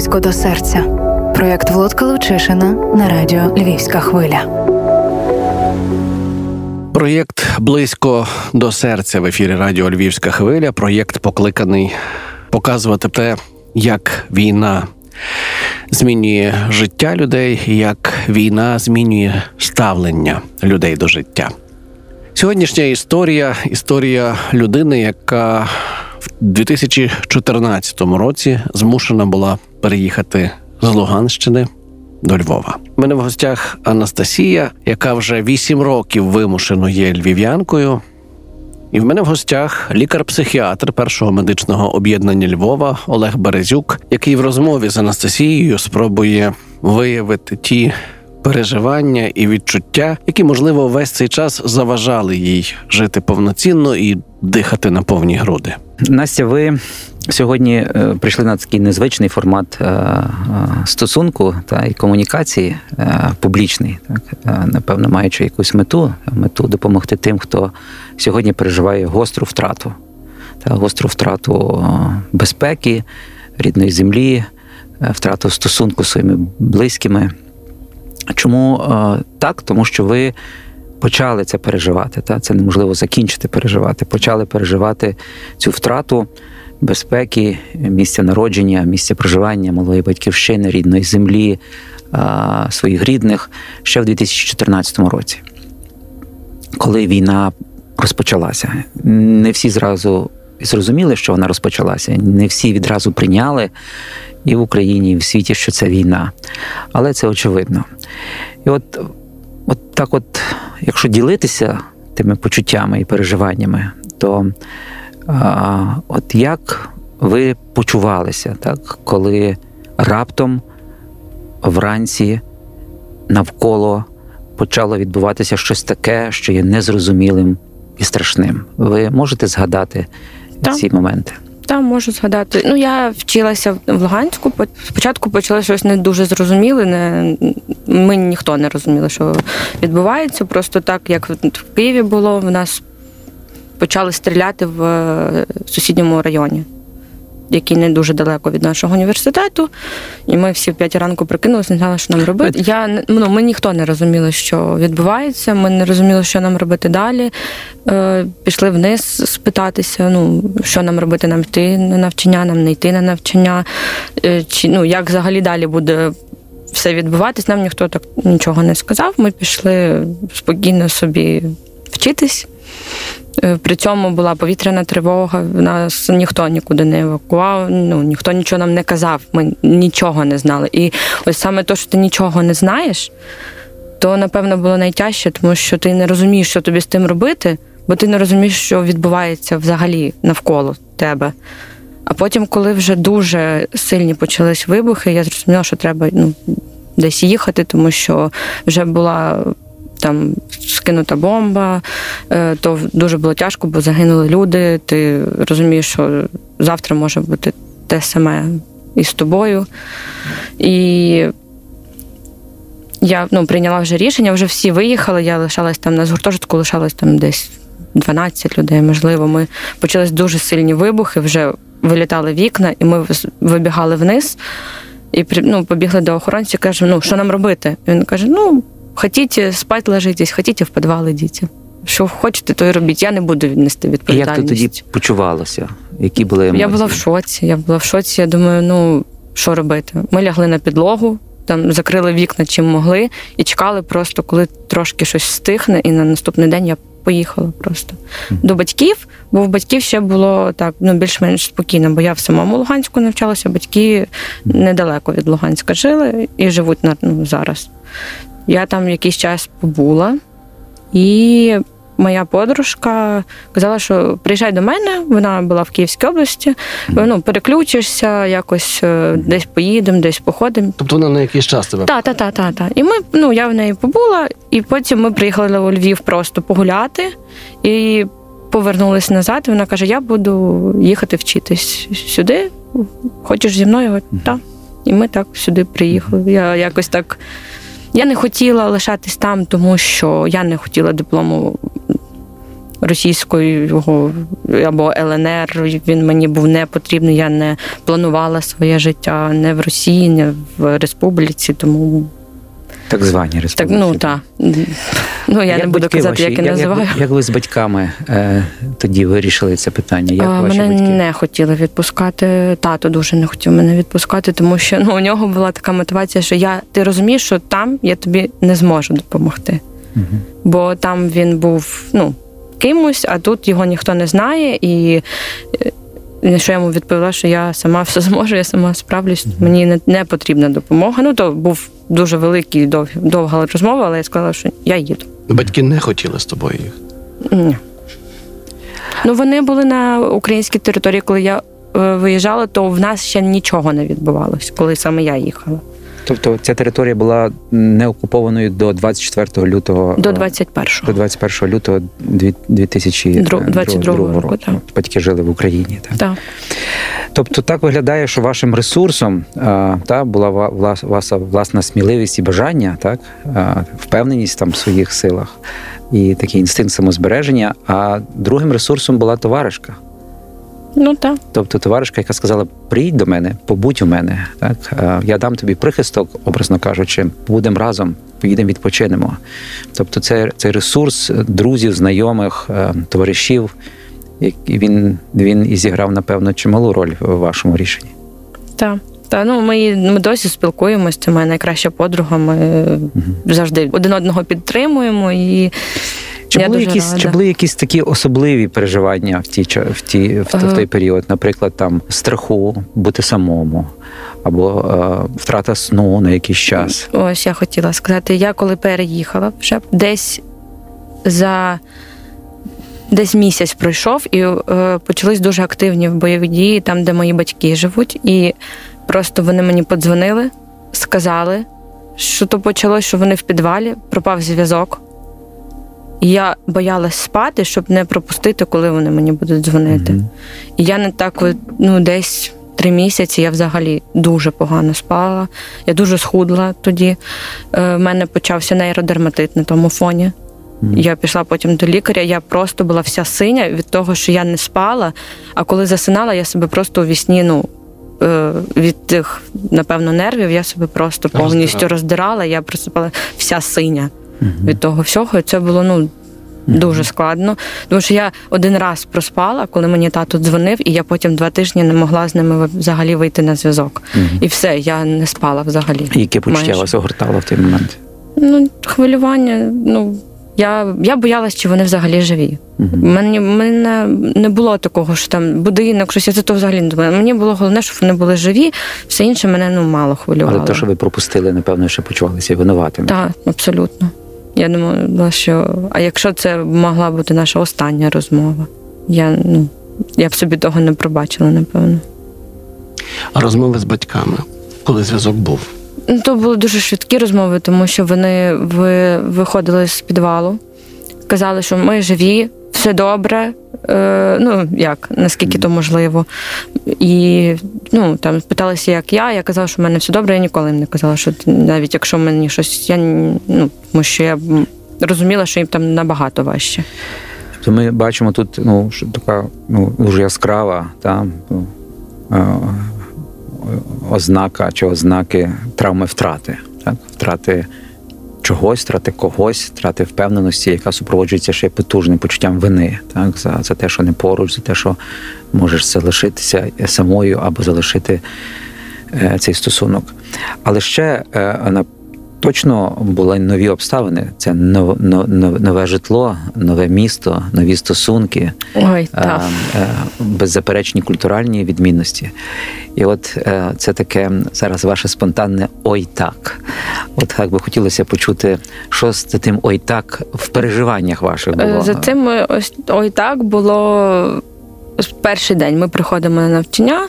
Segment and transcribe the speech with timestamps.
[0.00, 0.82] близько до серця.
[1.34, 4.44] Проєкт Володка Лучишина на радіо Львівська хвиля.
[6.94, 10.72] Проєкт близько до серця в ефірі Радіо Львівська хвиля.
[10.72, 11.92] Проєкт покликаний
[12.50, 13.36] показувати те,
[13.74, 14.86] як війна
[15.90, 21.48] змінює життя людей, як війна змінює ставлення людей до життя.
[22.34, 25.68] Сьогоднішня історія історія людини, яка
[26.20, 30.50] в 2014 році змушена була переїхати
[30.82, 31.66] з Луганщини
[32.22, 32.76] до Львова.
[32.96, 38.00] У мене в гостях Анастасія, яка вже 8 років вимушено є львів'янкою.
[38.92, 44.88] І в мене в гостях лікар-психіатр першого медичного об'єднання Львова Олег Березюк, який в розмові
[44.88, 46.52] з Анастасією спробує
[46.82, 47.92] виявити ті
[48.42, 55.02] переживання і відчуття, які можливо весь цей час заважали їй жити повноцінно і дихати на
[55.02, 55.74] повні груди.
[56.08, 56.78] Настя, ви
[57.28, 60.26] сьогодні е, прийшли на такий незвичний формат е, е,
[60.84, 62.76] стосунку та і комунікації
[63.40, 67.72] публічний, так напевно, маючи якусь мету, мету допомогти тим, хто
[68.16, 69.92] сьогодні переживає гостру втрату,
[70.64, 71.84] та гостру втрату
[72.32, 73.04] безпеки,
[73.58, 74.44] рідної землі,
[75.00, 77.30] втрату стосунку з своїми близькими.
[78.34, 78.82] Чому
[79.38, 79.62] так?
[79.62, 80.34] Тому що ви
[81.00, 82.20] почали це переживати.
[82.20, 82.40] Та?
[82.40, 84.04] Це неможливо закінчити переживати.
[84.04, 85.16] Почали переживати
[85.56, 86.26] цю втрату
[86.80, 91.58] безпеки, місця народження, місця проживання малої батьківщини, рідної землі,
[92.70, 93.50] своїх рідних
[93.82, 95.38] ще в 2014 році,
[96.78, 97.52] коли війна
[97.98, 98.84] розпочалася.
[99.04, 103.70] Не всі зразу зрозуміли, що вона розпочалася, не всі відразу прийняли
[104.44, 106.32] і в Україні, і в світі, що це війна.
[106.92, 107.84] Але це очевидно.
[108.66, 109.00] І от,
[109.66, 110.40] от так, от,
[110.80, 111.78] якщо ділитися
[112.14, 114.46] тими почуттями і переживаннями, то
[115.26, 119.56] а, от як ви почувалися, так, коли
[119.96, 120.62] раптом
[121.62, 122.40] вранці
[123.28, 124.04] навколо
[124.56, 127.58] почало відбуватися щось таке, що є незрозумілим
[127.98, 128.64] і страшним?
[128.76, 130.06] Ви можете згадати
[130.62, 130.76] так.
[130.76, 131.32] ці моменти?
[131.66, 132.62] Та можу згадати.
[132.66, 134.52] Ну, я вчилася в Луганську.
[134.84, 136.84] Спочатку почалося щось не дуже зрозуміле.
[136.84, 137.36] Не,
[137.86, 139.34] Ми ніхто не розуміли, що
[139.82, 140.44] відбувається.
[140.44, 142.82] Просто так, як в Києві було, в нас
[143.78, 146.64] почали стріляти в е, сусідньому районі,
[147.50, 149.68] який не дуже далеко від нашого університету.
[150.26, 152.62] І ми всі в п'ятій ранку прикинулися, не знали, що нам робити.
[152.66, 155.54] Я ну, Ми ніхто не розуміли, що відбувається.
[155.54, 157.30] Ми не розуміли, що нам робити далі.
[157.88, 162.92] Е, Пішли вниз спитатися, ну, що нам робити, нам йти на навчання, нам не йти
[162.92, 163.64] на навчання.
[164.24, 166.12] Е, чи ну, Як взагалі далі буде.
[166.72, 169.14] Все відбуватись, нам ніхто так нічого не сказав.
[169.16, 171.42] Ми пішли спокійно собі
[172.00, 172.46] вчитись.
[173.44, 175.42] Е, при цьому була повітряна тривога.
[175.42, 179.20] Нас ніхто нікуди не евакував, ну ніхто нічого нам не казав.
[179.32, 180.68] Ми нічого не знали.
[180.72, 180.92] І
[181.26, 183.12] ось саме те, що ти нічого не знаєш,
[183.98, 187.58] то напевно було найтяжче, тому що ти не розумієш, що тобі з тим робити,
[187.88, 191.32] бо ти не розумієш, що відбувається взагалі навколо тебе.
[192.04, 196.34] А потім, коли вже дуже сильні почались вибухи, я зрозуміла, що треба ну,
[196.96, 198.30] десь їхати, тому що
[198.66, 199.44] вже була
[200.00, 201.82] там скинута бомба,
[202.30, 204.80] е, то дуже було тяжко, бо загинули люди.
[204.86, 206.24] Ти розумієш, що
[206.58, 207.52] завтра може бути
[207.86, 208.44] те саме
[208.94, 209.66] і з тобою.
[210.58, 211.26] І
[213.00, 217.18] я ну, прийняла вже рішення, вже всі виїхали, я лишалась там на гуртожитку, лишалась там
[217.18, 217.50] десь
[217.94, 219.28] 12 людей, можливо.
[219.28, 219.46] Ми
[219.80, 221.52] почались дуже сильні вибухи, вже
[221.82, 223.06] вилітали вікна, і ми
[223.40, 224.36] вибігали вниз.
[225.12, 227.76] І ну, побігли до охоронця, кажемо, ну що нам робити?
[227.86, 228.62] І він каже: ну
[228.94, 231.42] Хотіте спати ложитесь, хотіте в підвал ідіть.
[231.84, 233.02] Що хочете, то і робіть.
[233.02, 234.38] Я не буду віднести відповідальність.
[234.38, 235.68] Як ти тоді почувалася?
[235.98, 236.60] Які були емоції?
[236.60, 237.46] Я була в шоці.
[237.46, 238.20] Я була в шоці.
[238.20, 239.92] Я думаю, ну що робити?
[240.10, 245.22] Ми лягли на підлогу, там закрили вікна чим могли, і чекали просто, коли трошки щось
[245.22, 247.94] стихне, і на наступний день я поїхала просто
[248.30, 248.36] mm.
[248.42, 252.56] до батьків, бо в батьків ще було так ну більш-менш спокійно, бо я в самому
[252.56, 254.06] Луганську навчалася, батьки
[254.44, 257.70] недалеко від Луганська жили і живуть на ну, зараз.
[258.50, 260.16] Я там якийсь час побула,
[260.92, 261.56] і
[261.98, 266.54] моя подружка казала, що приїжджай до мене, вона була в Київській області,
[266.88, 270.72] ну, переключишся, якось е, десь поїдемо, десь походимо.
[270.76, 271.84] Тобто вона на якийсь час тебе?
[271.84, 272.54] Так, так, так, так.
[272.54, 272.68] Та.
[272.74, 277.12] І ми, ну, я в неї побула, і потім ми приїхали у Львів просто погуляти
[277.62, 278.06] і
[278.50, 279.44] повернулися назад.
[279.48, 282.50] І вона каже: Я буду їхати вчитись сюди.
[283.22, 284.02] Хочеш зі мною?
[284.24, 284.38] Так.
[284.84, 286.32] І ми так сюди приїхали.
[286.32, 287.18] Я якось так.
[287.92, 291.58] Я не хотіла лишатись там, тому що я не хотіла диплому
[292.80, 293.72] російської
[294.66, 295.80] або ЛНР.
[295.88, 297.16] Він мені був не потрібний.
[297.16, 302.06] Я не планувала своє життя не в Росії, не в республіці, тому
[302.90, 304.20] Так звані так, ну так.
[305.28, 306.80] Ну я не буду казати, ваші, як я називаю.
[306.80, 308.44] Як, як ви з батьками е,
[308.78, 310.14] тоді вирішили це питання?
[310.14, 310.88] Як А, ваші мене батьки?
[310.88, 312.56] не хотіли відпускати.
[312.60, 316.34] Тато дуже не хотів мене відпускати, тому що ну у нього була така мотивація, що
[316.34, 319.60] я ти розумієш, що там я тобі не зможу допомогти.
[319.94, 320.20] Мгм.
[320.44, 322.14] Бо там він був ну
[322.58, 324.58] кимось, а тут його ніхто не знає.
[324.60, 325.02] І
[325.62, 325.70] е,
[326.22, 329.26] на що я йому відповіла, що я сама все зможу, я сама справлюсь.
[329.40, 331.02] Мені не, не потрібна допомога.
[331.02, 335.04] Ну то був дуже великий дов, довга розмова, але я сказала, що я їду.
[335.28, 336.72] Батьки не хотіли з тобою їх.
[337.32, 337.56] Ні.
[339.04, 341.42] Ну, вони були на українській території, коли я
[341.76, 345.60] е, виїжджала, то в нас ще нічого не відбувалося, коли саме я їхала.
[346.04, 350.86] Тобто ця територія була не окупованою до 24 лютого До е, 21-го.
[350.86, 354.36] до 21 лютого дві- 2022 22 року, року.
[354.36, 354.54] так.
[354.76, 355.78] Батьки жили в Україні.
[355.88, 355.98] Так?
[355.98, 356.12] Так.
[357.12, 359.24] Тобто так виглядає, що вашим ресурсом
[359.86, 360.30] та була
[360.82, 362.98] ваша власна сміливість і бажання, так
[363.78, 365.36] впевненість там в своїх силах
[365.92, 367.54] і такий інстинкт самозбереження.
[367.66, 369.74] А другим ресурсом була товаришка.
[370.76, 371.18] Ну так.
[371.32, 374.26] Тобто товаришка, яка сказала: приїдь до мене, побудь у мене.
[374.38, 374.56] Так
[375.04, 379.16] я дам тобі прихисток, образно кажучи, будемо разом, поїдемо відпочинемо.
[379.76, 383.54] Тобто, це цей ресурс друзів, знайомих, е, товаришів.
[384.20, 387.90] який Він, він і зіграв, напевно, чималу роль в вашому рішенні.
[388.56, 388.78] Так.
[389.10, 390.96] Та ну ми, ми досі спілкуємось.
[390.96, 392.18] Це моя найкраща подруга.
[392.18, 392.78] Ми е,
[393.26, 395.52] завжди один одного підтримуємо і
[396.30, 397.02] Чи я були, дуже якісь, рада.
[397.02, 401.04] чи були якісь такі особливі переживання в, ті, в, ті, в, в той період?
[401.08, 403.66] Наприклад, там страху, бути самому,
[404.24, 406.88] або е, втрата сну на якийсь час?
[406.92, 410.20] Ось я хотіла сказати, я коли переїхала, вже десь
[411.04, 411.58] за
[412.90, 418.00] десь місяць пройшов, і е, почались дуже активні бойові дії, там, де мої батьки живуть.
[418.04, 418.34] І
[418.86, 420.30] просто вони мені подзвонили,
[420.72, 421.44] сказали,
[421.96, 424.80] що то почалось, що вони в підвалі, пропав зв'язок.
[426.00, 429.92] І я боялась спати, щоб не пропустити, коли вони мені будуть дзвонити.
[429.92, 430.08] Мгм.
[430.56, 431.24] І я не так,
[431.58, 435.28] ну, десь три місяці я взагалі дуже погано спала.
[435.66, 436.96] Я дуже схудла тоді.
[437.52, 440.12] Е, в мене почався нейродерматит на тому фоні.
[440.62, 440.78] Мгм.
[440.78, 442.02] Я пішла потім до лікаря.
[442.02, 444.92] Я просто була вся синя від того, що я не спала.
[445.34, 447.44] А коли засинала, я себе просто у вісні, ну.
[448.02, 451.68] е, Від тих, напевно, нервів я себе просто повністю Роздирала.
[451.68, 452.24] роздирала.
[452.24, 454.32] Я просипала вся синя Мгм.
[454.44, 455.18] від того всього.
[455.18, 455.88] І це було ну
[456.46, 457.36] дуже складно.
[457.68, 461.62] Тому що я один раз проспала, коли мені тато дзвонив, і я потім два тижні
[461.62, 463.82] не могла з ними взагалі вийти на зв'язок.
[463.94, 464.18] Мгм.
[464.20, 465.90] І все, я не спала взагалі.
[465.94, 467.76] І Яке почуття вас огортало в той момент?
[468.16, 469.52] Ну, хвилювання.
[469.66, 469.96] Ну
[470.36, 472.38] я, я боялась, чи вони взагалі живі.
[472.58, 472.92] Мгм.
[472.92, 476.90] Мені мене не було такого, що там будинок, щось я за то взагалі не думала.
[476.90, 478.52] Мені було головне, щоб вони були живі,
[478.88, 480.36] все інше мене ну мало хвилювало.
[480.36, 482.88] Але те, що ви пропустили, напевно, ще почувалися винуватими.
[482.88, 483.90] Так, абсолютно.
[484.36, 488.46] Я думала, що а якщо це могла бути наша остання розмова,
[488.88, 489.48] я ну
[489.96, 491.78] я б собі того не пробачила, напевно.
[493.12, 494.16] А розмови з батьками,
[494.64, 495.40] коли зв'язок був.
[495.88, 500.38] Ну, то були дуже швидкі розмови, тому що вони ви, виходили з підвалу,
[501.06, 503.32] казали, що ми живі, все добре.
[503.68, 506.06] Е, ну як, наскільки то можливо.
[506.66, 507.34] І
[507.72, 509.12] ну, там питалися, як я.
[509.12, 511.98] Я казала, що в мене все добре, я ніколи їм не казала, що навіть якщо
[511.98, 514.18] мені щось, я ну, тому що я
[514.80, 516.64] розуміла, що їм там набагато важче.
[517.34, 521.46] Тобто ми бачимо тут ну, що така ну, дуже яскрава та, ну,
[522.12, 522.24] е,
[523.90, 526.38] ознака чи ознаки травми втрати.
[526.64, 526.74] Так?
[526.92, 527.46] Втрати
[528.22, 533.18] чогось, втрати когось, втрати впевненості, яка супроводжується ще й потужним почуттям вини так?
[533.18, 534.76] за, за те, що не поруч, за те, що
[535.32, 538.00] можеш залишитися самою або залишити
[538.94, 539.94] е, цей стосунок.
[540.42, 541.64] Але ще е, на
[542.20, 544.06] Точно були нові обставини.
[544.18, 549.22] Це нов- но- но- нове житло, нове місто, нові стосунки, Ой, е, так.
[549.54, 549.66] е,
[550.00, 552.10] беззаперечні культуральні відмінності.
[552.76, 556.40] І от е, це таке зараз ваше спонтанне ой так.
[556.96, 561.60] От як би хотілося почути, що з тим ой так в переживаннях ваших було.
[561.60, 564.22] За цим ось ой так було
[565.02, 565.58] перший день.
[565.58, 566.88] Ми приходимо на навчання,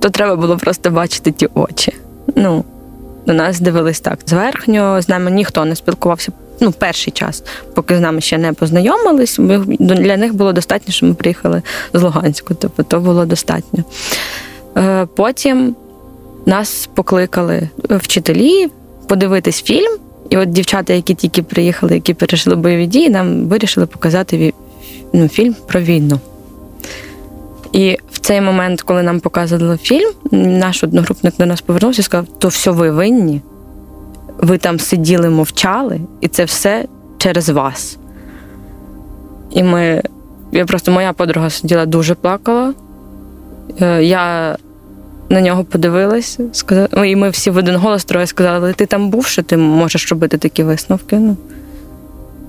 [0.00, 1.92] то треба було просто бачити ті очі.
[2.36, 2.64] Ну,
[3.26, 6.32] на нас дивились так зверхньо, з нами ніхто не спілкувався.
[6.60, 7.42] Ну, перший час,
[7.74, 11.62] поки з нами ще не познайомились, ми, для них було достатньо, що ми приїхали
[11.92, 12.54] з Луганську.
[12.54, 13.84] Тобто то було достатньо.
[14.76, 15.76] Е, Потім
[16.46, 18.68] нас покликали вчителі
[19.06, 19.98] подивитись фільм.
[20.30, 24.52] І от дівчата, які тільки приїхали, які перейшли бойові дії, нам вирішили показати
[25.12, 26.20] ну, фільм про війну.
[27.72, 32.48] І цей момент, коли нам показували фільм, наш одногрупник до нас повернувся і сказав: то
[32.48, 33.40] все ви винні,
[34.38, 36.84] ви там сиділи, мовчали, і це все
[37.18, 37.98] через вас.
[39.50, 40.02] І ми.
[40.52, 42.74] Я просто моя подруга сиділа дуже плакала.
[43.80, 44.56] Е, Я
[45.28, 49.26] на нього подивилась, сказала, і ми всі в один голос троє сказали, ти там був,
[49.26, 51.16] що ти можеш робити такі висновки.
[51.16, 51.36] Ну,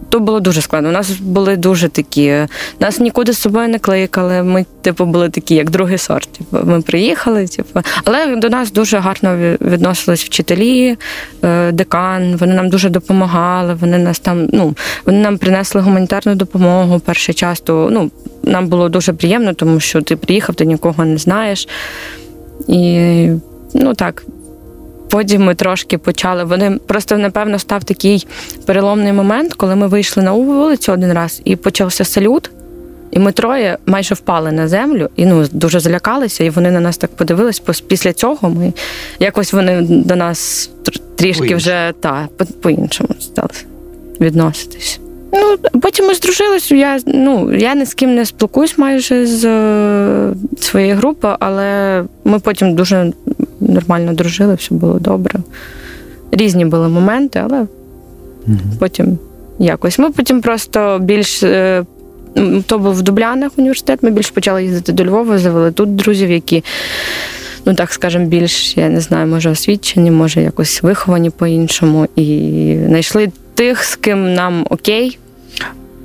[0.09, 0.89] то було дуже складно.
[0.89, 2.33] У нас були дуже такі.
[2.79, 4.43] Нас нікуди з собою не кликали.
[4.43, 6.29] Ми, типу, були такі, як другий сорт.
[6.29, 7.81] Типу, ми приїхали, типу.
[8.03, 10.97] Але до нас дуже гарно відносились вчителі,
[11.43, 12.35] е, декан.
[12.35, 13.74] Вони нам дуже допомагали.
[13.74, 17.59] Вони нас там, ну, вони нам принесли гуманітарну допомогу перший час.
[17.59, 18.12] То ну,
[18.43, 21.67] нам було дуже приємно, тому що ти приїхав, ти нікого не знаєш.
[22.67, 23.29] І
[23.74, 24.24] ну так.
[25.15, 26.43] Потім ми трошки почали.
[26.43, 28.27] Вони просто, напевно, став такий
[28.65, 32.51] переломний момент, коли ми вийшли на вулицю один раз і почався салют.
[33.12, 36.98] І ми троє майже впали на землю і ну дуже злякалися, і вони на нас
[36.98, 37.60] так подивились.
[37.88, 38.74] Після цього ми
[39.19, 40.69] якось вони до нас
[41.15, 42.27] трішки вже та
[42.62, 43.50] по-іншому стали
[44.22, 45.00] відноситись.
[45.36, 46.75] Ну, потім ми здружилися.
[46.75, 52.39] Я ну я ні з ким не спілкуюсь майже з е, своєї групи, але ми
[52.39, 53.13] потім дуже
[53.60, 55.39] нормально дружили, все було добре.
[56.32, 57.65] Різні були моменти, але
[58.80, 59.18] потім
[59.60, 60.00] якось.
[60.00, 61.44] Ми потім просто більш.
[61.44, 61.84] е,
[62.68, 66.63] То був в Дублянах університет, ми більш почали їздити до Львова, завели тут друзів, які,
[67.65, 72.08] ну так скажемо, більш, я не знаю, може освічені, може якось виховані по-іншому.
[72.15, 75.18] І знайшли тих, з ким нам окей.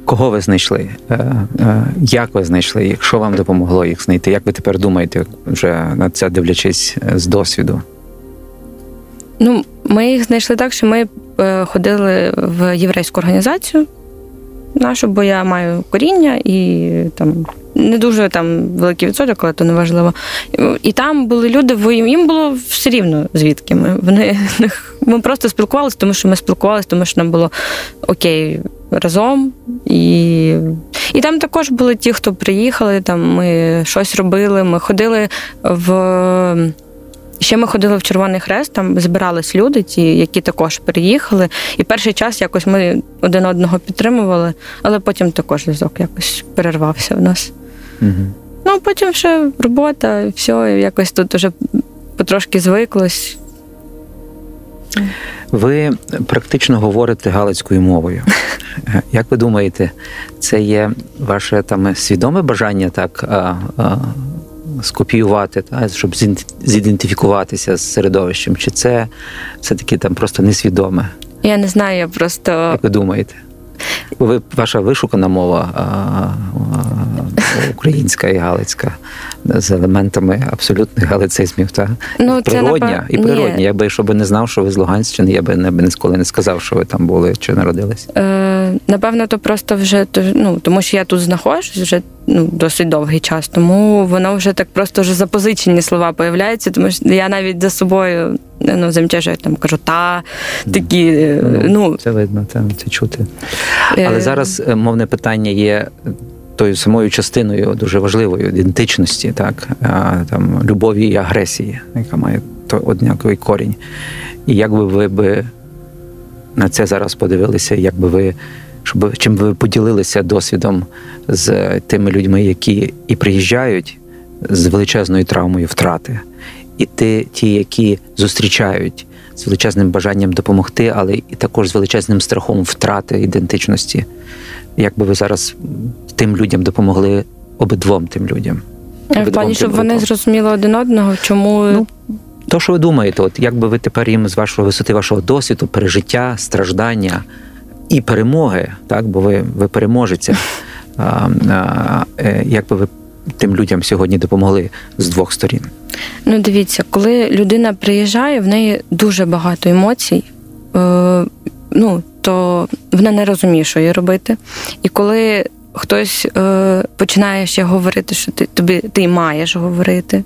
[0.04, 0.90] Кого ви знайшли?
[1.10, 1.14] Е,
[1.60, 3.02] е, Як ви знайшли їх?
[3.02, 4.30] Що вам допомогло їх знайти?
[4.30, 7.82] Як ви тепер думаєте, вже на це дивлячись е, з досвіду?
[9.38, 11.06] Ну, ми їх знайшли так, що ми
[11.66, 13.86] ходили в єврейську організацію
[14.74, 19.72] нашу, бо я маю коріння і там не дуже там великий відсоток, але то не
[19.72, 20.14] важливо.
[20.82, 23.96] І там були люди, їм було все рівно звідки ми.
[24.02, 24.38] Вони
[25.06, 27.50] ми просто спілкувалися, тому що ми спілкувалися, тому що нам було
[28.06, 29.52] окей разом.
[29.84, 30.48] І,
[31.14, 34.64] і там також були ті, хто приїхали, там ми щось робили.
[34.64, 35.28] Ми ходили
[35.62, 36.72] в.
[37.42, 41.48] Ще ми ходили в Червоний Хрест, там збирались люди, ті, які також переїхали.
[41.76, 47.20] І перший час якось ми один одного підтримували, але потім також зв'язок якось перервався в
[47.20, 47.52] нас.
[48.02, 48.10] Угу.
[48.66, 51.52] Ну, потім ще робота, все, якось тут уже
[52.16, 53.38] потрошки звиклось.
[55.52, 55.92] Ви
[56.26, 58.22] практично говорите галицькою мовою.
[58.88, 59.90] Е, Як ви думаєте,
[60.38, 63.96] це є ваше там свідоме бажання так а, а,
[64.82, 66.16] скопіювати, та, щоб
[66.64, 68.56] зідентифікуватися з середовищем?
[68.56, 69.06] Чи це
[69.60, 71.08] все-таки там просто несвідоме?
[71.42, 73.34] Я не знаю, я просто Як ви думаєте?
[74.18, 76.34] Ви, ваша вишукана мова а, а,
[77.70, 78.96] українська і галицька
[79.54, 81.88] з елементами абсолютних галицизмів, та?
[82.20, 83.56] ну, це природня напев- і природня.
[83.56, 83.62] Ні.
[83.62, 86.24] Я би, якщо би не знав, що ви з Луганщини, я би не ніколи не
[86.24, 88.08] сказав, що ви там були чи народились.
[88.16, 93.20] Е, напевно, то просто вже ну, тому що я тут знаходжусь вже ну, досить довгий
[93.20, 97.70] час, тому воно вже так просто вже запозичені слова появляються, тому що я навіть за
[97.70, 100.22] собою ну, замічаю, там кажу та
[100.72, 101.06] такі.
[101.06, 103.26] е, Ну, це видно, це, це чути.
[103.98, 105.88] е, Але зараз е, мовне питання є
[106.60, 109.68] тою самою частиною дуже важливою ідентичності, так
[110.30, 112.40] там любові і агресії, яка має
[112.70, 113.74] однаковий корінь.
[114.46, 115.44] І як би ви би
[116.56, 118.34] на це зараз подивилися, як би ви.
[118.82, 120.86] Щоб чим би ви поділилися досвідом
[121.28, 123.98] з тими людьми, які і приїжджають
[124.50, 126.20] з величезною травмою втрати,
[126.78, 132.62] і ти, ті, які зустрічають з величезним бажанням допомогти, але і також з величезним страхом
[132.62, 134.04] втрати ідентичності.
[134.80, 135.54] Як би ви зараз
[136.16, 137.24] тим людям допомогли
[137.58, 138.62] обидвом тим людям?
[139.10, 141.86] в плані, щоб вони зрозуміли один одного, чому Ну,
[142.48, 145.66] То, що ви думаєте, от як би ви тепер їм з вашої висоти вашого досвіду,
[145.66, 147.24] пережиття, страждання
[147.88, 150.36] і перемоги, так, бо ви, ви переможете,
[150.96, 152.04] а, а,
[152.44, 152.88] як би ви
[153.36, 155.60] тим людям сьогодні допомогли з двох сторін?
[156.24, 160.24] Ну, дивіться, коли людина приїжджає, в неї дуже багато емоцій.
[160.76, 161.24] Е,
[161.70, 164.36] ну, то вона не розуміє, що їй робити.
[164.82, 170.24] І коли хтось е, починає ще говорити, що ти, тобі, ти маєш говорити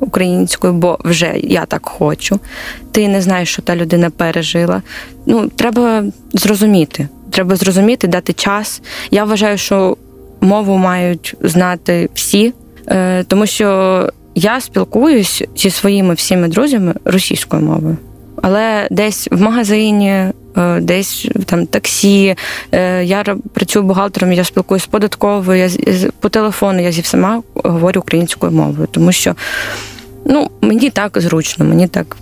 [0.00, 2.40] українською, бо вже я так хочу,
[2.92, 4.82] ти не знаєш, що та людина пережила.
[5.26, 7.08] Ну, треба зрозуміти.
[7.30, 8.82] Треба зрозуміти, дати час.
[9.10, 9.96] Я вважаю, що
[10.40, 12.52] мову мають знати всі,
[12.86, 17.96] е, тому що я спілкуюсь зі своїми всіми друзями російською мовою.
[18.42, 20.24] Але десь в магазині,
[20.80, 22.36] десь там таксі.
[22.72, 28.00] Е, Я працюю бухгалтером, я спілкуюся з податковою, я по телефону я зі всіма говорю
[28.00, 29.34] українською мовою, тому що
[30.24, 32.16] ну, мені так зручно, мені так.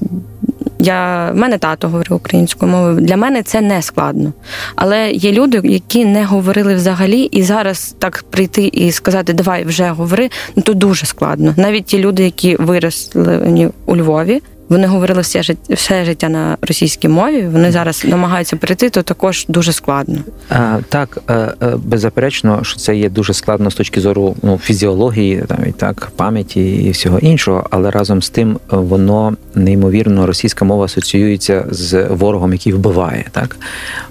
[0.78, 3.00] Я, в мене тато говорив українською мовою.
[3.00, 4.32] Для мене це не складно.
[4.76, 9.88] Але є люди, які не говорили взагалі, і зараз так прийти і сказати, давай вже
[9.88, 11.54] говори, ну то дуже складно.
[11.56, 17.08] Навіть ті люди, які виросли у Львові, вони говорили все життя, все життя на російській
[17.08, 17.46] мові.
[17.52, 20.18] Вони зараз намагаються прийти, то також дуже складно.
[20.48, 25.44] А, так, е, е, беззаперечно, що це є дуже складно з точки зору ну, фізіології,
[25.58, 30.84] навіть так, пам'яті і всього іншого, але разом з тим е, воно неймовірно російська мова
[30.84, 33.24] асоціюється з ворогом, який вбиває.
[33.32, 33.56] Так,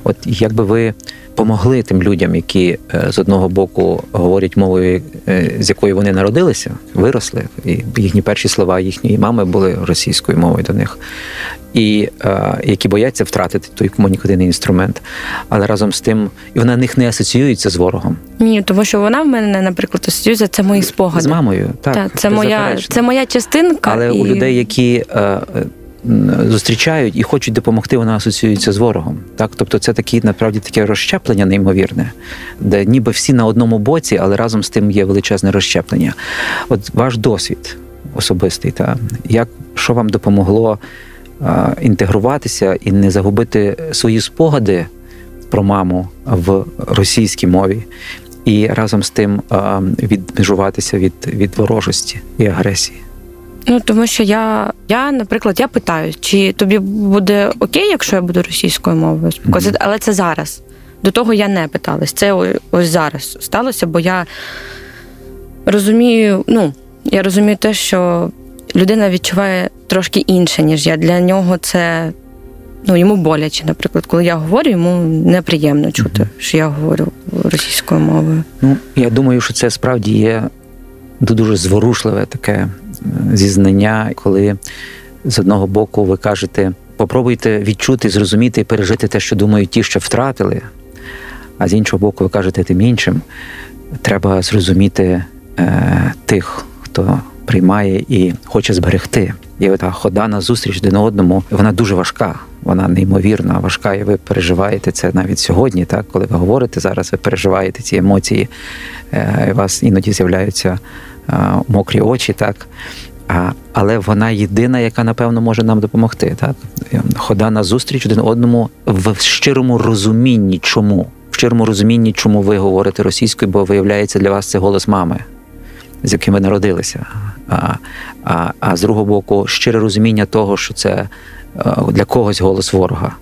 [0.04, 0.94] от як би ви
[1.36, 6.72] помогли тим людям, які е, з одного боку говорять мовою, е, з якої вони народилися,
[6.94, 10.98] виросли, і їхні перші слова їхньої мами були російською мовою до них,
[11.74, 15.02] і е, які бояться втратити той комунікативний інструмент,
[15.50, 19.22] але разом з тим і вона них не асоціюється з ворогом, Ні, тому що вона
[19.22, 21.22] в мене, наприклад, асоціюється, це мої спогади.
[21.22, 21.70] з мамою.
[21.82, 23.92] Так, Так, це моя, це моя частинка.
[23.94, 24.12] Але і...
[24.12, 25.06] у людей, які
[26.50, 29.18] зустрічають і хочуть допомогти, вона асоціюється з ворогом.
[29.36, 32.12] Так, тобто це такі насправді таке розщеплення неймовірне,
[32.60, 36.14] де ніби всі на одному боці, але разом з тим є величезне розщеплення.
[36.70, 37.78] От ваш досвід
[38.16, 38.98] особистий, та
[39.30, 40.80] як що вам допомогло
[41.42, 44.86] е, інтегруватися і не загубити свої спогади
[45.50, 47.84] про маму в російській мові.
[48.46, 49.56] І разом з тим е,
[50.04, 53.00] відмежуватися від, від ворожості і агресії.
[53.68, 58.42] Ну тому що я, я, наприклад, я питаю, чи тобі буде окей, якщо я буду
[58.44, 60.62] російською мовою спілкуватися, але це зараз.
[61.04, 62.14] До того я не питалась.
[62.14, 62.34] Це
[62.72, 64.26] ось зараз сталося, бо я
[65.66, 66.74] розумію, ну,
[67.06, 68.30] я розумію те, що
[68.76, 70.98] людина відчуває трошки інше, ніж я.
[70.98, 72.12] Для нього це
[72.88, 76.30] ну, йому боляче, наприклад, коли я говорю, йому неприємно чути, Мгм.
[76.38, 77.08] що я говорю
[77.44, 78.44] російською мовою.
[78.62, 80.44] Ну, я думаю, що це справді є
[81.20, 82.68] дуже зворушливе таке
[83.34, 84.58] зізнання, коли
[85.26, 90.00] з одного боку ви кажете, попробуйте відчути, зрозуміти і пережити те, що думають ті, що
[90.00, 90.62] втратили.
[91.58, 93.22] А з іншого боку, ви кажете тим іншим,
[94.02, 95.24] треба зрозуміти
[95.60, 99.34] е, тих, хто приймає і хоче зберегти.
[99.60, 104.18] І ота хода на зустріч один одному, вона дуже важка, вона неймовірна, важка, і ви
[104.18, 108.50] переживаєте це навіть сьогодні, так коли ви говорите зараз, ви переживаєте ці емоції,
[109.14, 110.80] е, у вас іноді з'являються
[111.68, 112.68] мокрі очі, так.
[113.28, 116.36] А, але вона єдина, яка напевно може нам допомогти.
[116.40, 116.56] Так?
[117.18, 121.08] Хода на зустріч один одному в щирому розумінні, чому.
[121.32, 125.20] В щирому розумінні, чому ви говорите російською, бо виявляється для вас це голос мами,
[126.04, 127.06] з яким ви народилися.
[127.50, 127.74] А,
[128.24, 131.10] а, а з другого боку, щире розуміння того, що це е,
[131.92, 133.16] для когось голос ворога,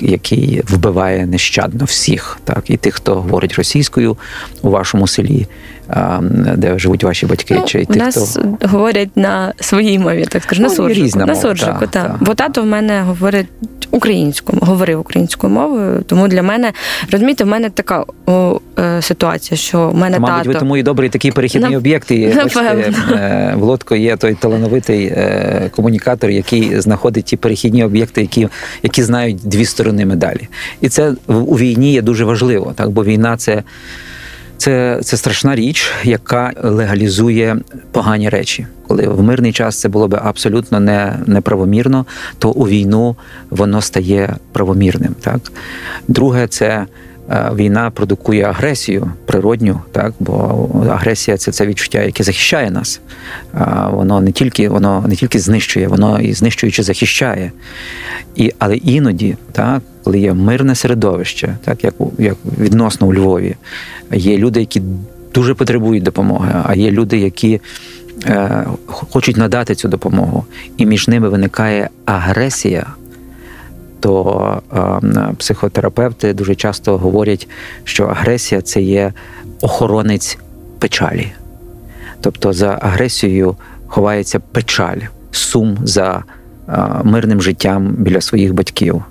[0.00, 4.16] який вбиває нещадно всіх, так, і тих, хто говорить російською
[4.62, 5.46] у вашому селі,
[6.56, 10.62] де живуть ваші батьки, Ну, чи у нас хто говорять на своїй мові, так скажу,
[10.62, 11.04] на Ну, є суржику.
[11.06, 12.02] різна на мова, суржику, так, так.
[12.08, 12.16] так.
[12.20, 13.46] Бо тато в мене говорить
[13.90, 16.02] українською, говорив українською мовою.
[16.06, 16.72] Тому для мене,
[17.10, 20.58] розумієте, в мене така о, е, ситуація, що в мене Мабуть, ви тато.
[20.64, 22.10] тому і добрий такий перехідний Нап- об'єкт.
[22.10, 28.20] І бачите, е, в Лодко є той талановитий е, комунікатор, який знаходить ті перехідні об'єкти,
[28.20, 28.48] які,
[28.82, 30.48] які знають дві сторони медалі.
[30.80, 33.62] І це в- у війні є дуже важливо, так бо війна це.
[34.56, 37.56] Це, це страшна річ, яка легалізує
[37.92, 38.66] погані речі.
[38.86, 42.06] Коли в мирний час це було би абсолютно не, неправомірно,
[42.38, 43.16] то у війну
[43.50, 45.14] воно стає правомірним.
[45.20, 45.40] Так?
[46.08, 46.86] Друге, це
[47.30, 50.14] е, війна продукує агресію природню, так?
[50.20, 53.00] бо агресія це це відчуття, яке захищає нас.
[53.90, 57.52] Воно не тільки воно не тільки знищує, воно і знищуючи захищає.
[58.36, 63.56] І, але іноді, так, коли є мирне середовище, так як, у- як відносно у Львові,
[64.12, 64.82] є люди, які
[65.34, 67.60] дуже потребують допомоги, а є люди, які
[68.26, 70.44] е, хочуть надати цю допомогу,
[70.76, 72.86] і між ними виникає агресія.
[74.00, 74.62] То
[75.02, 77.48] е, психотерапевти дуже часто говорять,
[77.84, 79.12] що агресія це є
[79.60, 80.38] охоронець
[80.78, 81.32] печалі.
[82.20, 84.98] Тобто за агресією ховається печаль,
[85.30, 86.24] сум за
[86.68, 86.72] е,
[87.04, 89.04] мирним життям біля своїх батьків.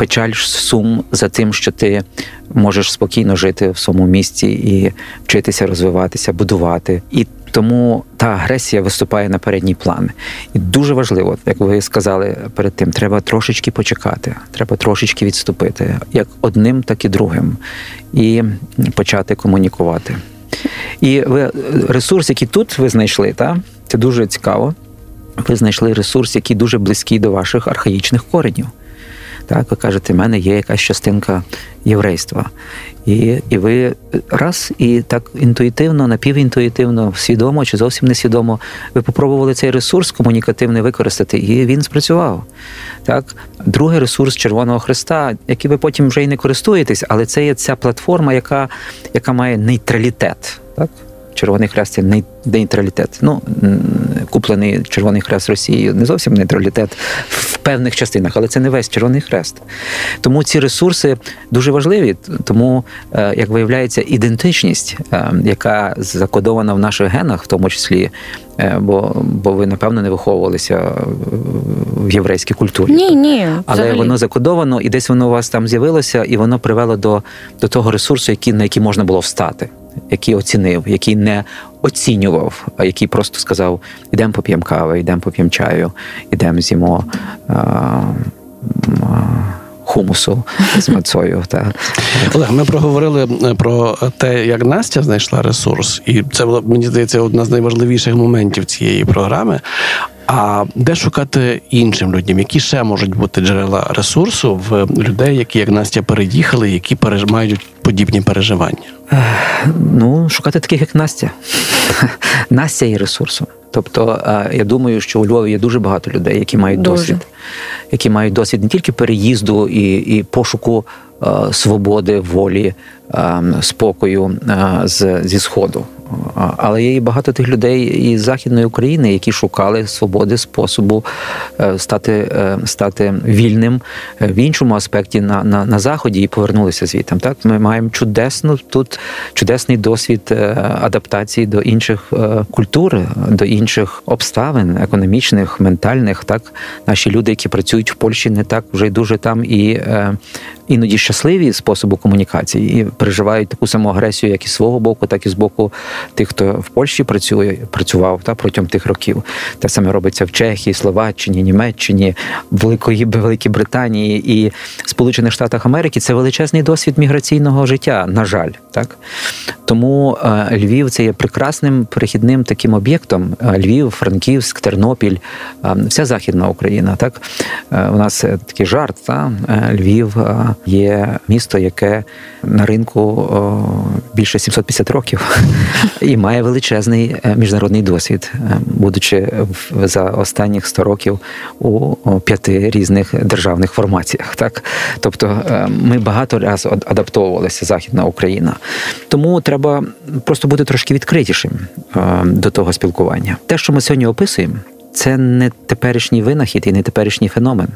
[0.00, 2.02] Печаль, сум за тим, що ти
[2.54, 4.92] можеш спокійно жити в своєму місті і
[5.24, 7.02] вчитися розвиватися, будувати.
[7.10, 10.10] І тому та агресія виступає на передній план.
[10.54, 16.28] І дуже важливо, як ви сказали перед тим, треба трошечки почекати, треба трошечки відступити, як
[16.40, 17.56] одним, так і другим,
[18.12, 18.42] і
[18.94, 20.16] почати комунікувати.
[21.00, 21.50] І ви
[21.88, 24.74] ресурс, який тут ви знайшли, та, це дуже цікаво.
[25.48, 28.66] Ви знайшли ресурс, який дуже близький до ваших архаїчних коренів.
[29.50, 31.42] Так, ви кажете, в мене є якась частинка
[31.84, 32.50] єврейства.
[33.06, 33.94] І і ви
[34.28, 38.60] раз і так інтуїтивно, напівінтуїтивно, свідомо чи зовсім несвідомо,
[38.94, 42.44] ви попробували цей ресурс комунікативний використати, і він спрацював.
[43.04, 43.24] Так,
[43.66, 47.76] другий ресурс Червоного Христа, який ви потім вже й не користуєтесь, але це є ця
[47.76, 48.68] платформа, яка,
[49.14, 50.60] яка має нейтралітет.
[50.76, 50.90] Так?
[51.34, 53.18] Червоний хрест це нейтралітет.
[53.22, 53.42] Ну,
[54.30, 56.96] куплений Червоний хрест Росією не зовсім нейтралітет
[57.28, 59.62] в певних частинах, але це не весь Червоний хрест.
[60.20, 61.16] Тому ці ресурси
[61.50, 62.16] дуже важливі.
[62.44, 68.10] Тому, е, як виявляється, ідентичність, е, яка закодована в наших генах, в тому числі,
[68.58, 70.92] е, бо бо ви, напевно, не виховувалися
[71.96, 72.92] в єврейській культурі.
[72.92, 73.46] Ні, ні.
[73.66, 73.98] Але взагалі.
[73.98, 77.22] воно закодовано, і десь воно у вас там з'явилося, і воно привело до,
[77.60, 79.68] до того ресурсу, який, на який можна було встати
[80.10, 81.44] який оцінив, який не
[81.82, 83.80] оцінював, а який просто сказав:
[84.12, 85.92] ідемо поп'ємо кави, йдемо поп'ємо чаю,
[86.30, 87.04] ідемо з'їмо.
[87.48, 87.54] А,
[89.02, 89.59] а,
[89.90, 90.42] Хумусу
[90.78, 91.42] з мацою.
[91.48, 91.72] Та.
[92.34, 97.20] Олег, ми проговорили е, про те, як Настя знайшла ресурс, і це було, мені здається,
[97.20, 99.60] одна з найважливіших моментів цієї програми.
[100.26, 105.68] А де шукати іншим людям, які ще можуть бути джерела ресурсу в людей, які як
[105.68, 108.90] Настя переїхали, які мають подібні переживання?
[109.94, 111.30] Ну, шукати таких, як Настя.
[112.50, 113.46] Настя є ресурсом.
[113.70, 114.18] Тобто,
[114.52, 116.96] я думаю, що у Львові є дуже багато людей, які мають дуже.
[116.96, 117.26] досвід,
[117.92, 120.84] які мають досвід не тільки переїзду і, і пошуку
[121.52, 122.74] свободи, волі,
[123.60, 124.36] спокою
[124.84, 125.86] з, зі сходу.
[126.56, 131.04] Але є і багато тих людей із Західної України, які шукали свободи, способу
[131.60, 133.80] е, стати е, стати вільним
[134.22, 137.16] е, в іншому аспекті на на, на заході і повернулися звідти.
[137.16, 139.00] Так ми маємо чудесну тут
[139.34, 140.34] чудесний досвід
[140.80, 142.12] адаптації до інших
[142.50, 146.24] культур, до інших обставин, економічних, ментальних.
[146.24, 146.42] Так
[146.86, 149.80] наші люди, які працюють в Польщі, не так вже дуже там і
[150.70, 155.28] іноді щасливі способу комунікації і переживають таку саму агресію, як і свого боку, так і
[155.28, 155.72] з боку
[156.14, 159.22] тих, хто в Польщі працює, працював та протягом тих років.
[159.58, 162.14] Те саме робиться в Чехії, Словаччині, Німеччині,
[162.50, 164.52] Великої Великій Британії і
[164.84, 166.00] Сполучених Штатах Америки.
[166.00, 168.06] Це величезний досвід міграційного життя.
[168.08, 168.96] На жаль, так
[169.70, 173.36] тому е, Львів це є прекрасним перехідним таким об'єктом.
[173.40, 175.16] Е, Львів, Франківськ, Тернопіль,
[175.64, 176.96] е, вся західна Україна.
[176.96, 177.20] Так
[177.70, 178.96] у нас такий жарт.
[179.06, 179.32] Та?
[179.72, 180.16] Львів
[180.66, 182.04] є місто, яке
[182.42, 183.30] на ринку
[184.14, 185.38] більше 750 років
[186.00, 188.32] і має величезний міжнародний досвід,
[188.66, 189.32] будучи
[189.82, 191.18] за останніх 100 років
[191.58, 194.36] у п'яти різних державних формаціях.
[194.36, 194.64] Так,
[195.00, 198.56] тобто ми багато разів адаптовувалися Західна Україна,
[199.08, 199.84] тому треба
[200.24, 201.52] просто бути трошки відкритішим
[201.96, 203.36] е, до того спілкування.
[203.46, 204.54] Те, що ми сьогодні описуємо,
[204.92, 207.68] це не теперішній винахід і не теперішній феномен.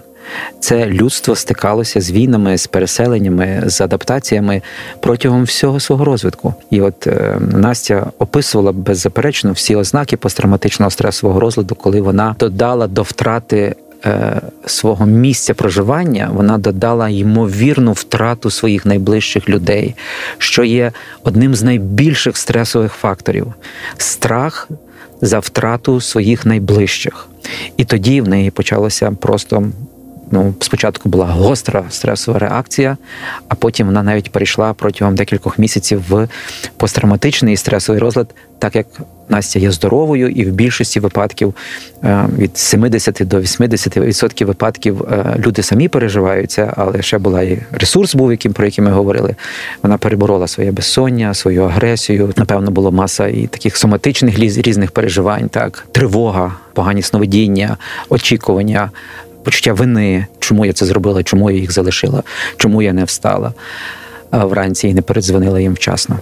[0.61, 4.63] Це людство стикалося з війнами, з переселеннями, з адаптаціями
[5.01, 6.55] протягом всього свого розвитку.
[6.71, 13.03] І от е, Настя описувала беззаперечно всі ознаки посттравматичного стресового розладу, коли вона додала до
[13.03, 13.75] втрати
[14.07, 19.95] Е, свого місця проживання вона додала ймовірну втрату своїх найближчих людей,
[20.39, 23.55] що є одним з найбільших стресових факторів
[23.97, 24.69] страх
[25.21, 27.29] за втрату своїх найближчих.
[27.77, 29.63] І тоді в неї почалося просто.
[30.35, 32.97] Ну, спочатку була гостра стресова реакція,
[33.49, 36.29] а потім вона навіть перейшла протягом декількох місяців в
[36.77, 38.87] посттравматичний стресовий розлад, так як
[39.29, 41.55] Настя є здоровою, і в більшості випадків
[42.05, 48.15] е, від 70 до 80% випадків е, люди самі переживаються, але ще була і ресурс,
[48.15, 49.35] був яким про який ми говорили.
[49.83, 52.33] Вона переборола своє безсоння, свою агресію.
[52.37, 57.77] Напевно, було маса і таких соматичних різних переживань, так тривога, погані сновидіння,
[58.09, 58.91] очікування.
[59.45, 62.23] Почуття вини, чому я це зробила, чому я їх залишила,
[62.57, 63.53] чому я не встала
[64.31, 66.19] вранці і не передзвонила їм вчасно.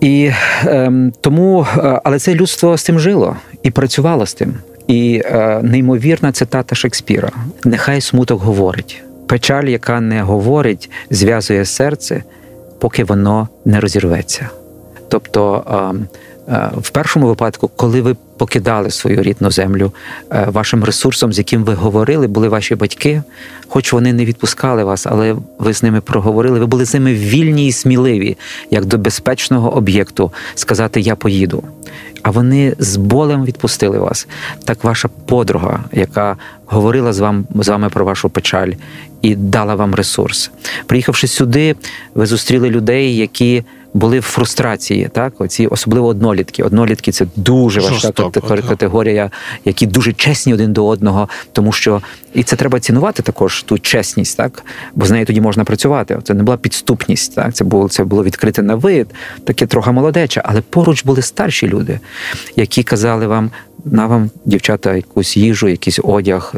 [0.00, 0.30] І
[0.66, 4.54] ем, тому, е, але це людство з цим жило і працювало з тим.
[4.86, 7.30] І е, неймовірна цитата Шекспіра:
[7.64, 9.02] нехай смуток говорить.
[9.26, 12.22] Печаль, яка не говорить, зв'язує серце,
[12.78, 14.48] поки воно не розірветься.
[15.08, 16.06] Тобто ем,
[16.48, 19.92] е, в першому випадку, коли ви покидали свою рідну землю,
[20.30, 23.22] е, вашим ресурсом, з яким ви говорили, були ваші батьки,
[23.68, 26.58] хоч вони не відпускали вас, але ви з ними проговорили.
[26.58, 28.36] Ви були з ними вільні і сміливі,
[28.70, 31.62] як до безпечного об'єкту, сказати Я поїду.
[32.22, 34.28] А вони з болем відпустили вас.
[34.64, 38.72] Так ваша подруга, яка говорила з вами з вами про вашу печаль
[39.22, 40.50] і дала вам ресурс.
[40.86, 41.76] Приїхавши сюди,
[42.14, 45.08] ви зустріли людей, які були в фрустрації.
[45.12, 46.62] Так, оці особливо однолітки.
[46.62, 48.12] Однолітки це дуже важка
[48.62, 49.30] категорія,
[49.64, 52.02] які дуже чесні один до одного, тому що
[52.34, 54.64] І це треба цінувати також ту чесність, так
[54.94, 56.18] бо з нею тоді можна працювати.
[56.24, 59.08] Це не була підступність, так це було це було відкрите на вид,
[59.44, 62.00] таке трохи молодече, але поруч були старші люди,
[62.56, 63.50] які казали вам.
[63.84, 66.54] На вам, дівчата, якусь їжу, якийсь одяг.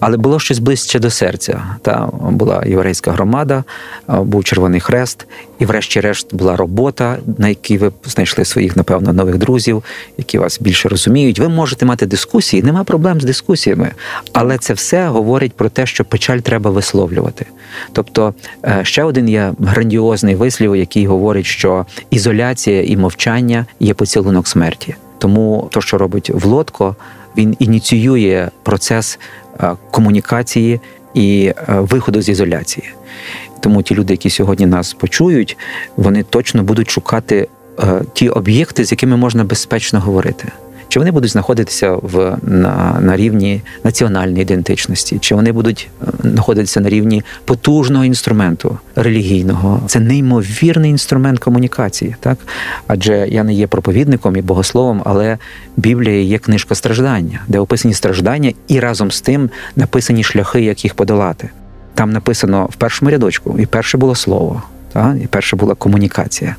[0.00, 1.64] Але було щось ближче до серця.
[1.82, 3.64] Та була єврейська громада,
[4.08, 5.26] був Червоний Хрест,
[5.58, 9.84] і, врешті-решт, була робота, на якій ви знайшли своїх, напевно, нових друзів,
[10.18, 11.38] які вас більше розуміють.
[11.38, 13.90] Ви можете мати дискусії, нема проблем з дискусіями.
[14.32, 17.46] Але це все говорить про те, що печаль треба висловлювати.
[17.92, 24.48] Тобто, е, ще один є грандіозний вислів, який говорить, що ізоляція і мовчання є поцілунок
[24.48, 24.94] смерті.
[25.18, 26.96] Тому то, що робить Влодко,
[27.36, 29.18] він ініціює процес
[29.60, 30.80] е, комунікації
[31.14, 32.90] і е, виходу з ізоляції.
[33.60, 35.58] Тому ті люди, які сьогодні нас почують,
[35.96, 37.48] вони точно будуть шукати
[38.12, 40.48] ті об'єкти, з якими можна безпечно говорити.
[40.90, 46.80] Чи вони будуть знаходитися в на, на рівні національної ідентичності, чи вони будуть е, знаходитися
[46.80, 49.82] на рівні потужного інструменту релігійного?
[49.86, 52.38] Це неймовірний інструмент комунікації, так
[52.86, 55.38] адже я не є проповідником і богословом, але
[55.76, 60.94] Біблія є книжка страждання, де описані страждання, і разом з тим написані шляхи, як їх
[60.94, 61.50] подолати.
[61.94, 65.16] Там написано в першому рядочку, і перше було слово, так?
[65.24, 66.56] і перше була комунікація,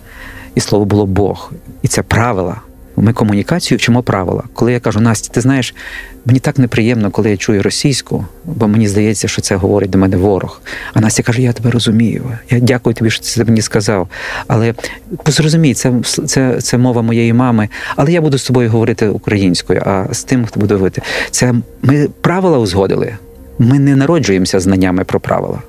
[0.55, 2.61] і слово було Бог, і це правила.
[3.01, 4.43] Ми комунікацію вчимо правила.
[4.53, 5.75] Коли я кажу, Настя, ти знаєш,
[6.25, 10.17] мені так неприємно, коли я чую російську, бо мені здається, що це говорить до мене
[10.17, 10.61] ворог.
[10.93, 12.23] А Настя каже: Я тебе розумію.
[12.49, 14.07] Я дякую тобі, що ти це мені сказав.
[14.47, 14.73] Але
[15.25, 15.93] зрозумій, це,
[16.25, 17.69] це, це мова моєї мами.
[17.95, 21.01] Але я буду з тобою говорити українською, а з тим, хто буде говорити.
[21.31, 23.17] Це ми правила узгодили.
[23.59, 25.61] Ми не народжуємося знаннями про правила.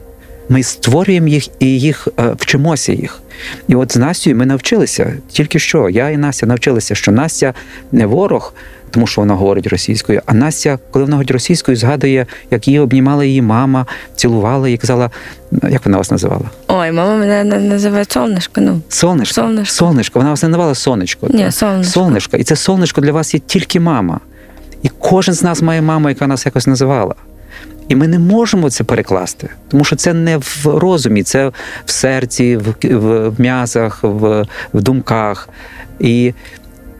[0.49, 3.21] Ми створюємо їх і їх е, вчимося їх.
[3.69, 5.15] І от з Настю ми навчилися.
[5.29, 7.55] Тільки що я і Настя навчилися, що Настя
[7.93, 8.55] не ворог,
[8.91, 10.23] тому що вона говорить російською.
[10.27, 15.11] А Настя, коли вона говорить російською, згадує, як її обнімала її мама, цілувала і казала,
[15.71, 16.51] як вона вас називала?
[16.69, 18.61] Ой, мама мене називає сонечко.
[18.61, 19.35] Ну сонечко.
[19.35, 19.75] Сонечко.
[19.75, 20.19] Сонечко.
[20.19, 21.27] Вона вас не називала сонечко.
[21.31, 21.93] Ні, сонечко.
[21.93, 22.37] Сонечко.
[22.37, 24.21] І це сонечко для вас є тільки мама.
[24.83, 27.15] І кожен з нас має маму, яка нас якось називала.
[27.93, 31.53] І ми не можемо це перекласти, тому що це не в розумі, це
[31.85, 32.75] в серці, в
[33.29, 35.49] в м'язах, в в думках.
[36.01, 36.33] І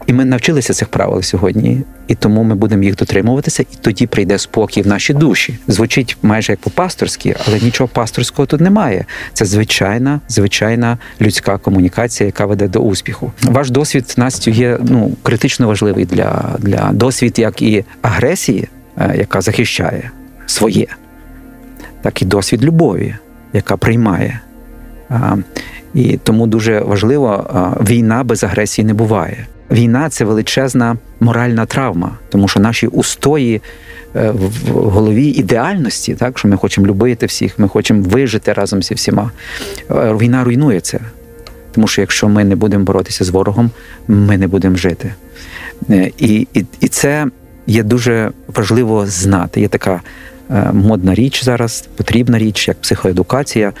[0.07, 4.37] і ми навчилися цих правил сьогодні, і тому ми будемо їх дотримуватися, і тоді прийде
[4.37, 5.59] спокій в наші душі.
[5.67, 9.05] Звучить майже як по-пасторськи, але нічого пасторського тут немає.
[9.33, 13.31] Це звичайна, звичайна людська комунікація, яка веде до успіху.
[13.43, 19.41] Ваш досвід Настю є ну критично важливий для, для досвід, як і агресії, е, яка
[19.41, 20.11] захищає
[20.53, 20.87] своє,
[22.01, 23.15] так і досвід любові,
[23.53, 24.39] яка приймає.
[25.93, 27.47] І тому дуже важливо,
[27.89, 29.47] війна без агресії не буває.
[29.71, 33.61] Війна це величезна моральна травма, тому що наші устої
[34.15, 38.93] е, в голові ідеальності, так що ми хочемо любити всіх, ми хочемо вижити разом зі
[38.93, 39.31] всіма.
[39.91, 40.99] Е, війна руйнує це.
[41.71, 43.71] Тому що якщо ми не будемо боротися з ворогом,
[44.07, 45.13] ми не будемо жити.
[45.89, 47.27] Е, і, і, І це
[47.67, 49.61] є дуже важливо знати.
[49.61, 50.01] Є така
[50.73, 53.73] модна річ зараз, потрібна річ, як психоедукація,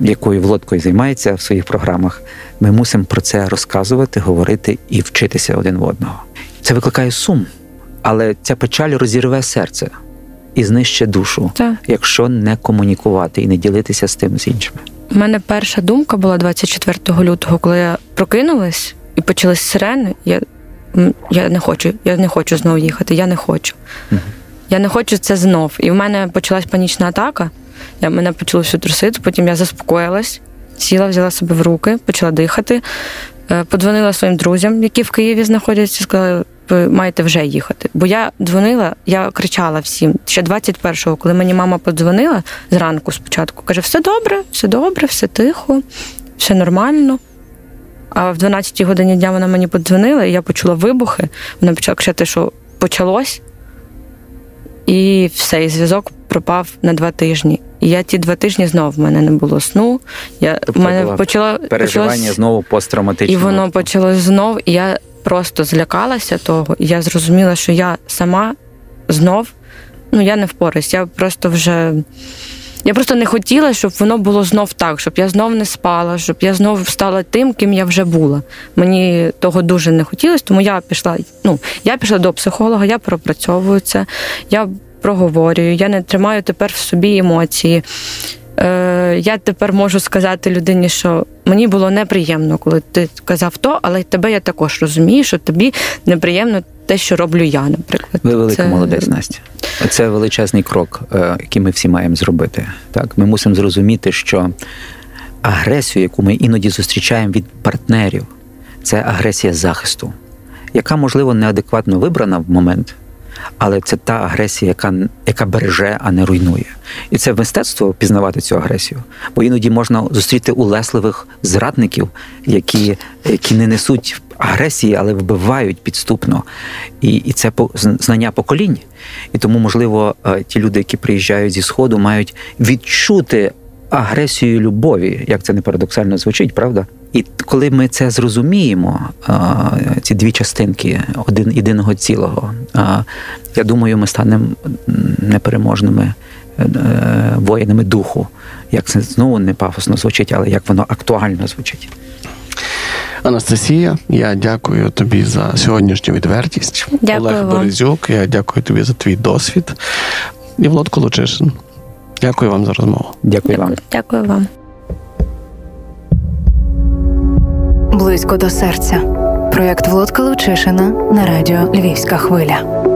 [0.00, 2.22] якою Володко займається в своїх програмах.
[2.60, 6.22] Ми мусимо про це розказувати, говорити і вчитися один в одного.
[6.62, 7.46] Це викликає сум,
[8.02, 9.90] але ця печаль розірве серце
[10.54, 11.74] і знищить душу, так.
[11.86, 14.78] якщо не комунікувати і не ділитися з тим з іншими.
[15.10, 20.14] У мене перша думка була 24 лютого, коли я прокинулась і почались сирени.
[20.24, 20.40] Я
[21.30, 23.74] я не хочу, я не хочу знову їхати, я не хочу.
[24.12, 24.20] Угу.
[24.72, 25.72] Я не хочу це знов.
[25.78, 27.50] І в мене почалась панічна атака.
[28.00, 30.40] Я мене почало всю трусити, потім я заспокоїлась,
[30.78, 32.82] сіла, взяла себе в руки, почала дихати,
[33.50, 37.90] е, подзвонила своїм друзям, які в Києві знаходяться, сказали, ви маєте вже їхати.
[37.94, 40.14] Бо я дзвонила, я кричала всім.
[40.26, 45.82] Ще 21-го, коли мені мама подзвонила зранку спочатку, каже: все добре, все добре, все тихо,
[46.38, 47.18] все нормально.
[48.10, 51.28] А в 12-й годині дня вона мені подзвонила, і я почула вибухи.
[51.60, 53.42] Вона почала кричати, що почалось.
[54.92, 57.60] І все, і зв'язок пропав на два тижні.
[57.80, 60.00] І я ті два тижні знову в мене не було сну.
[60.40, 63.34] Я тобто в мене почало переживання почалось, знову посттравматичне.
[63.34, 64.58] І воно почалось знов.
[64.64, 66.76] І я просто злякалася того.
[66.78, 68.54] І я зрозуміла, що я сама
[69.08, 69.48] знов
[70.12, 70.94] ну я не впораюсь.
[70.94, 71.92] Я просто вже.
[72.84, 76.36] Я просто не хотіла, щоб воно було знов так, щоб я знов не спала, щоб
[76.40, 78.42] я знов стала тим, ким я вже була.
[78.76, 81.16] Мені того дуже не хотілося, тому я пішла.
[81.44, 84.06] Ну я пішла до психолога, я пропрацьовую це,
[84.50, 84.68] я
[85.00, 87.82] проговорюю, я не тримаю тепер в собі емоції.
[88.62, 94.02] Е, я тепер можу сказати людині, що мені було неприємно, коли ти казав то, але
[94.02, 95.74] тебе я також розумію, що тобі
[96.06, 98.20] неприємно те, що роблю я, наприклад.
[98.22, 99.38] Ви велика Це- молодець, Настя.
[99.88, 102.66] Це величезний крок, е, який ми всі маємо зробити.
[102.90, 104.50] Так, ми мусимо зрозуміти, що
[105.42, 108.26] агресію, яку ми іноді зустрічаємо від партнерів,
[108.82, 110.12] це агресія захисту,
[110.74, 112.94] яка, можливо, неадекватно вибрана в момент,
[113.58, 114.94] але це та агресія, яка,
[115.26, 116.66] яка береже, а не руйнує.
[117.10, 119.02] І це мистецтво пізнавати цю агресію.
[119.36, 122.08] Бо іноді можна зустріти улесливих зрадників,
[122.46, 126.42] які, які не несуть агресії, але вбивають підступно.
[127.00, 128.78] І, і це знання поколінь.
[129.32, 133.52] І тому, можливо, е, ті люди, які приїжджають зі Сходу, мають відчути
[133.90, 136.86] агресію любові, як це не парадоксально звучить, правда?
[137.12, 139.00] І коли ми це зрозуміємо,
[140.02, 142.54] ці дві частинки один єдиного цілого,
[143.56, 144.46] я думаю, ми станемо
[145.18, 146.14] непереможними
[146.58, 148.26] е, е, воїнами духу.
[148.72, 151.88] Як це знову не пафосно звучить, але як воно актуально звучить.
[153.22, 156.86] Анастасія, я дякую тобі за сьогоднішню відвертість.
[157.02, 157.58] Дякую Олег вам.
[157.58, 159.72] Березюк, я дякую тобі за твій досвід.
[160.58, 161.52] І Влад Колочишин.
[162.20, 163.06] Дякую вам за розмову.
[163.22, 163.74] Дякую вам.
[163.92, 164.46] Дякую вам.
[167.92, 169.00] Близько до серця.
[169.52, 172.88] Проєкт Володка Лучишина на радіо Львівська хвиля.